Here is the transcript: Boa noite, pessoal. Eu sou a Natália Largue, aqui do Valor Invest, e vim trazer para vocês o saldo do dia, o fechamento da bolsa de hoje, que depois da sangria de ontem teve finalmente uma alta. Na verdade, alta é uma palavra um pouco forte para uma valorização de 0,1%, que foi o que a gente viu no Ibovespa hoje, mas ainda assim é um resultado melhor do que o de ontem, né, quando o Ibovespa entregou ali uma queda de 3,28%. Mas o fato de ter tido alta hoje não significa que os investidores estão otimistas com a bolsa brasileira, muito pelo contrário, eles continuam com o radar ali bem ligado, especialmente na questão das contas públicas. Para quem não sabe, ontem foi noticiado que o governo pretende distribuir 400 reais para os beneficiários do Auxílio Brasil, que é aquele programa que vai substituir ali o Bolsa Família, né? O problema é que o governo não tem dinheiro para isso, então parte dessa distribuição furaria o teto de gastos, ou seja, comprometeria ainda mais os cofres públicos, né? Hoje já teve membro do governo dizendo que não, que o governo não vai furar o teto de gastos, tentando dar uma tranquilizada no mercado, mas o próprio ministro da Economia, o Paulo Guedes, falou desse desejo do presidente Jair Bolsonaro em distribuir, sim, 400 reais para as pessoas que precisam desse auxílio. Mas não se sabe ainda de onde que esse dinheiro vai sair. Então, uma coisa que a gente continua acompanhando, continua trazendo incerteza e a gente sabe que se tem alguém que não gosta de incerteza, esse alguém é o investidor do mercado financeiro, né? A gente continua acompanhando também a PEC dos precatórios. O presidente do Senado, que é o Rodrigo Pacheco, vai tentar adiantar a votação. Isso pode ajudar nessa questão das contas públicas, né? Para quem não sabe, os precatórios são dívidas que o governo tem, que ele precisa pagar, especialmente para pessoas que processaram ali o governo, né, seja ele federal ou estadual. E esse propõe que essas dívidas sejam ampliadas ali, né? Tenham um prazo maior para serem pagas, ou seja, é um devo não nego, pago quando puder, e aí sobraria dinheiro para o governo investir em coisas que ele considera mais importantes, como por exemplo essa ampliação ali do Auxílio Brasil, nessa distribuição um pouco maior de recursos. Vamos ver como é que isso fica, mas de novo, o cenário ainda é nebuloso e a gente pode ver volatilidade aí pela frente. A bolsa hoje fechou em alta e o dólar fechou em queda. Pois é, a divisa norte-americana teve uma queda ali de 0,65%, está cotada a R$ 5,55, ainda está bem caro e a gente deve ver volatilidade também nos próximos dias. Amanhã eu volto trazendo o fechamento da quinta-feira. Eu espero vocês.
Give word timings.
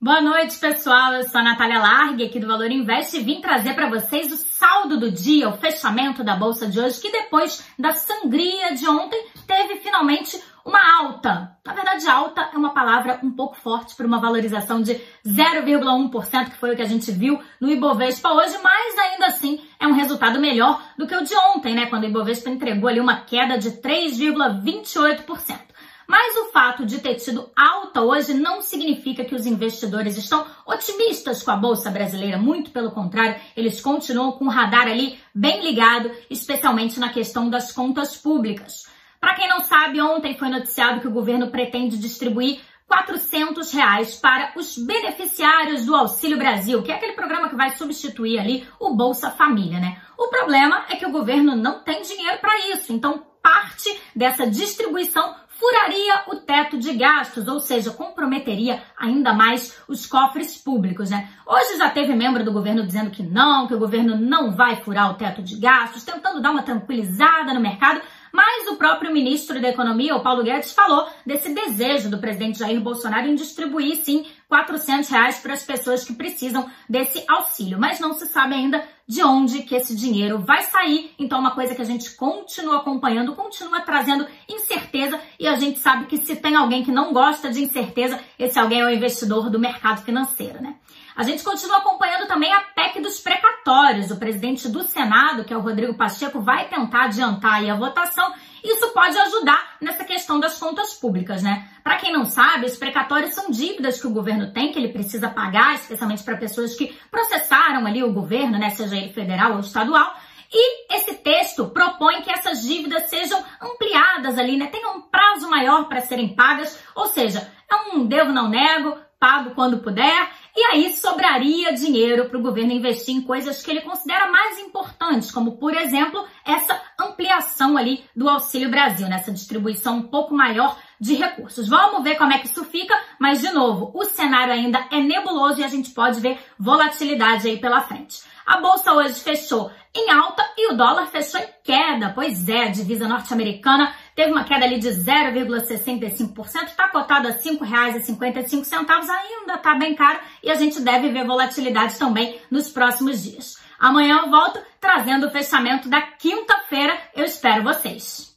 Boa 0.00 0.20
noite, 0.20 0.58
pessoal. 0.58 1.14
Eu 1.14 1.22
sou 1.28 1.40
a 1.40 1.44
Natália 1.44 1.78
Largue, 1.78 2.24
aqui 2.24 2.40
do 2.40 2.48
Valor 2.48 2.72
Invest, 2.72 3.16
e 3.16 3.22
vim 3.22 3.40
trazer 3.40 3.72
para 3.74 3.88
vocês 3.88 4.32
o 4.32 4.36
saldo 4.36 4.98
do 4.98 5.12
dia, 5.12 5.48
o 5.48 5.56
fechamento 5.56 6.24
da 6.24 6.34
bolsa 6.34 6.66
de 6.66 6.80
hoje, 6.80 7.00
que 7.00 7.12
depois 7.12 7.64
da 7.78 7.92
sangria 7.92 8.74
de 8.74 8.84
ontem 8.88 9.24
teve 9.46 9.76
finalmente 9.76 10.42
uma 10.64 10.80
alta. 11.00 11.56
Na 11.64 11.72
verdade, 11.72 12.08
alta 12.08 12.50
é 12.52 12.56
uma 12.56 12.74
palavra 12.74 13.20
um 13.22 13.30
pouco 13.30 13.56
forte 13.56 13.94
para 13.94 14.06
uma 14.06 14.20
valorização 14.20 14.82
de 14.82 15.00
0,1%, 15.26 16.50
que 16.50 16.56
foi 16.56 16.72
o 16.72 16.76
que 16.76 16.82
a 16.82 16.88
gente 16.88 17.10
viu 17.10 17.40
no 17.60 17.70
Ibovespa 17.70 18.32
hoje, 18.32 18.56
mas 18.62 18.98
ainda 18.98 19.26
assim 19.26 19.60
é 19.78 19.86
um 19.86 19.92
resultado 19.92 20.40
melhor 20.40 20.82
do 20.96 21.06
que 21.06 21.14
o 21.14 21.24
de 21.24 21.34
ontem, 21.54 21.74
né, 21.74 21.86
quando 21.86 22.04
o 22.04 22.06
Ibovespa 22.06 22.50
entregou 22.50 22.88
ali 22.88 23.00
uma 23.00 23.20
queda 23.20 23.58
de 23.58 23.72
3,28%. 23.72 25.72
Mas 26.06 26.36
o 26.36 26.52
fato 26.52 26.84
de 26.84 26.98
ter 26.98 27.14
tido 27.14 27.48
alta 27.56 28.02
hoje 28.02 28.34
não 28.34 28.60
significa 28.60 29.24
que 29.24 29.34
os 29.34 29.46
investidores 29.46 30.18
estão 30.18 30.44
otimistas 30.66 31.42
com 31.42 31.50
a 31.50 31.56
bolsa 31.56 31.90
brasileira, 31.90 32.36
muito 32.36 32.70
pelo 32.70 32.90
contrário, 32.90 33.40
eles 33.56 33.80
continuam 33.80 34.32
com 34.32 34.44
o 34.44 34.50
radar 34.50 34.88
ali 34.88 35.18
bem 35.34 35.62
ligado, 35.62 36.10
especialmente 36.28 37.00
na 37.00 37.08
questão 37.08 37.48
das 37.48 37.72
contas 37.72 38.16
públicas. 38.16 38.91
Para 39.22 39.34
quem 39.34 39.48
não 39.48 39.60
sabe, 39.60 40.00
ontem 40.00 40.36
foi 40.36 40.48
noticiado 40.48 41.00
que 41.00 41.06
o 41.06 41.12
governo 41.12 41.48
pretende 41.48 41.96
distribuir 41.96 42.60
400 42.88 43.72
reais 43.72 44.16
para 44.16 44.52
os 44.56 44.76
beneficiários 44.76 45.86
do 45.86 45.94
Auxílio 45.94 46.36
Brasil, 46.36 46.82
que 46.82 46.90
é 46.90 46.96
aquele 46.96 47.12
programa 47.12 47.48
que 47.48 47.54
vai 47.54 47.70
substituir 47.70 48.40
ali 48.40 48.66
o 48.80 48.96
Bolsa 48.96 49.30
Família, 49.30 49.78
né? 49.78 50.02
O 50.18 50.26
problema 50.26 50.86
é 50.90 50.96
que 50.96 51.06
o 51.06 51.12
governo 51.12 51.54
não 51.54 51.84
tem 51.84 52.02
dinheiro 52.02 52.38
para 52.40 52.58
isso, 52.70 52.92
então 52.92 53.24
parte 53.40 53.96
dessa 54.14 54.44
distribuição 54.44 55.36
furaria 55.46 56.24
o 56.26 56.36
teto 56.36 56.76
de 56.76 56.92
gastos, 56.92 57.46
ou 57.46 57.60
seja, 57.60 57.92
comprometeria 57.92 58.82
ainda 58.98 59.32
mais 59.32 59.80
os 59.86 60.04
cofres 60.04 60.58
públicos, 60.58 61.10
né? 61.10 61.28
Hoje 61.46 61.78
já 61.78 61.88
teve 61.88 62.12
membro 62.16 62.44
do 62.44 62.52
governo 62.52 62.84
dizendo 62.84 63.12
que 63.12 63.22
não, 63.22 63.68
que 63.68 63.74
o 63.74 63.78
governo 63.78 64.16
não 64.16 64.50
vai 64.50 64.82
furar 64.82 65.12
o 65.12 65.14
teto 65.14 65.40
de 65.40 65.54
gastos, 65.60 66.02
tentando 66.02 66.42
dar 66.42 66.50
uma 66.50 66.64
tranquilizada 66.64 67.54
no 67.54 67.60
mercado, 67.60 68.02
mas 68.32 68.68
o 68.68 68.76
próprio 68.76 69.12
ministro 69.12 69.60
da 69.60 69.68
Economia, 69.68 70.16
o 70.16 70.22
Paulo 70.22 70.42
Guedes, 70.42 70.72
falou 70.72 71.06
desse 71.24 71.52
desejo 71.52 72.10
do 72.10 72.18
presidente 72.18 72.58
Jair 72.58 72.80
Bolsonaro 72.80 73.28
em 73.28 73.34
distribuir, 73.34 73.96
sim, 73.96 74.26
400 74.48 75.08
reais 75.10 75.38
para 75.38 75.52
as 75.52 75.62
pessoas 75.62 76.04
que 76.04 76.14
precisam 76.14 76.68
desse 76.88 77.24
auxílio. 77.28 77.78
Mas 77.78 78.00
não 78.00 78.14
se 78.14 78.26
sabe 78.26 78.54
ainda 78.54 78.82
de 79.06 79.22
onde 79.22 79.62
que 79.62 79.74
esse 79.74 79.94
dinheiro 79.94 80.38
vai 80.38 80.62
sair. 80.62 81.12
Então, 81.18 81.38
uma 81.38 81.54
coisa 81.54 81.74
que 81.74 81.82
a 81.82 81.86
gente 81.86 82.14
continua 82.16 82.78
acompanhando, 82.78 83.34
continua 83.34 83.80
trazendo 83.80 84.26
incerteza 84.92 85.18
e 85.38 85.48
a 85.48 85.56
gente 85.56 85.80
sabe 85.80 86.06
que 86.06 86.18
se 86.18 86.36
tem 86.36 86.54
alguém 86.54 86.84
que 86.84 86.92
não 86.92 87.12
gosta 87.12 87.50
de 87.50 87.62
incerteza, 87.62 88.20
esse 88.38 88.58
alguém 88.58 88.80
é 88.80 88.84
o 88.84 88.90
investidor 88.90 89.48
do 89.48 89.58
mercado 89.58 90.02
financeiro, 90.02 90.62
né? 90.62 90.76
A 91.16 91.24
gente 91.24 91.42
continua 91.44 91.78
acompanhando 91.78 92.26
também 92.26 92.50
a 92.52 92.60
PEC 92.60 93.00
dos 93.00 93.20
precatórios. 93.20 94.10
O 94.10 94.16
presidente 94.16 94.66
do 94.66 94.82
Senado, 94.82 95.44
que 95.44 95.52
é 95.52 95.56
o 95.56 95.60
Rodrigo 95.60 95.94
Pacheco, 95.94 96.40
vai 96.40 96.68
tentar 96.68 97.04
adiantar 97.04 97.62
a 97.62 97.74
votação. 97.74 98.32
Isso 98.64 98.88
pode 98.94 99.18
ajudar 99.18 99.76
nessa 99.78 100.04
questão 100.04 100.40
das 100.40 100.58
contas 100.58 100.94
públicas, 100.94 101.42
né? 101.42 101.68
Para 101.84 101.96
quem 101.96 102.12
não 102.12 102.24
sabe, 102.24 102.64
os 102.64 102.78
precatórios 102.78 103.34
são 103.34 103.50
dívidas 103.50 104.00
que 104.00 104.06
o 104.06 104.12
governo 104.12 104.54
tem, 104.54 104.72
que 104.72 104.78
ele 104.78 104.88
precisa 104.88 105.28
pagar, 105.28 105.74
especialmente 105.74 106.22
para 106.22 106.38
pessoas 106.38 106.74
que 106.74 106.96
processaram 107.10 107.86
ali 107.86 108.02
o 108.02 108.12
governo, 108.12 108.58
né, 108.58 108.70
seja 108.70 108.96
ele 108.96 109.12
federal 109.12 109.52
ou 109.52 109.60
estadual. 109.60 110.14
E 110.50 110.94
esse 110.94 111.14
propõe 112.02 112.22
que 112.22 112.30
essas 112.32 112.62
dívidas 112.62 113.08
sejam 113.08 113.42
ampliadas 113.60 114.36
ali, 114.36 114.56
né? 114.56 114.66
Tenham 114.66 114.96
um 114.96 115.02
prazo 115.02 115.48
maior 115.48 115.84
para 115.84 116.00
serem 116.00 116.34
pagas, 116.34 116.82
ou 116.96 117.06
seja, 117.06 117.48
é 117.70 117.94
um 117.94 118.04
devo 118.04 118.32
não 118.32 118.48
nego, 118.48 118.98
pago 119.20 119.54
quando 119.54 119.78
puder, 119.78 120.28
e 120.56 120.64
aí 120.64 120.96
sobraria 120.96 121.72
dinheiro 121.72 122.28
para 122.28 122.36
o 122.36 122.42
governo 122.42 122.72
investir 122.72 123.14
em 123.14 123.22
coisas 123.22 123.62
que 123.62 123.70
ele 123.70 123.82
considera 123.82 124.32
mais 124.32 124.58
importantes, 124.58 125.30
como 125.30 125.58
por 125.58 125.76
exemplo 125.76 126.26
essa 126.44 126.78
ampliação 126.98 127.76
ali 127.76 128.04
do 128.16 128.28
Auxílio 128.28 128.68
Brasil, 128.68 129.08
nessa 129.08 129.30
distribuição 129.30 129.98
um 129.98 130.02
pouco 130.02 130.34
maior 130.34 130.76
de 131.00 131.14
recursos. 131.14 131.68
Vamos 131.68 132.02
ver 132.02 132.16
como 132.16 132.32
é 132.32 132.38
que 132.38 132.48
isso 132.48 132.64
fica, 132.64 133.00
mas 133.20 133.40
de 133.40 133.50
novo, 133.52 133.92
o 133.94 134.04
cenário 134.06 134.52
ainda 134.52 134.88
é 134.90 135.00
nebuloso 135.00 135.60
e 135.60 135.64
a 135.64 135.68
gente 135.68 135.90
pode 135.90 136.18
ver 136.18 136.40
volatilidade 136.58 137.48
aí 137.48 137.58
pela 137.58 137.80
frente. 137.80 138.31
A 138.46 138.60
bolsa 138.60 138.92
hoje 138.92 139.20
fechou 139.20 139.70
em 139.94 140.10
alta 140.10 140.42
e 140.56 140.72
o 140.72 140.76
dólar 140.76 141.06
fechou 141.06 141.40
em 141.40 141.48
queda. 141.62 142.10
Pois 142.14 142.48
é, 142.48 142.64
a 142.64 142.70
divisa 142.70 143.06
norte-americana 143.06 143.94
teve 144.14 144.32
uma 144.32 144.44
queda 144.44 144.64
ali 144.64 144.78
de 144.78 144.88
0,65%, 144.88 146.64
está 146.64 146.88
cotada 146.88 147.28
a 147.28 147.32
R$ 147.32 147.38
5,55, 147.38 149.08
ainda 149.10 149.54
está 149.54 149.74
bem 149.74 149.94
caro 149.94 150.18
e 150.42 150.50
a 150.50 150.54
gente 150.54 150.80
deve 150.80 151.10
ver 151.10 151.26
volatilidade 151.26 151.98
também 151.98 152.40
nos 152.50 152.68
próximos 152.68 153.22
dias. 153.22 153.60
Amanhã 153.78 154.20
eu 154.24 154.30
volto 154.30 154.60
trazendo 154.80 155.26
o 155.26 155.30
fechamento 155.30 155.88
da 155.88 156.00
quinta-feira. 156.00 156.96
Eu 157.14 157.24
espero 157.24 157.64
vocês. 157.64 158.31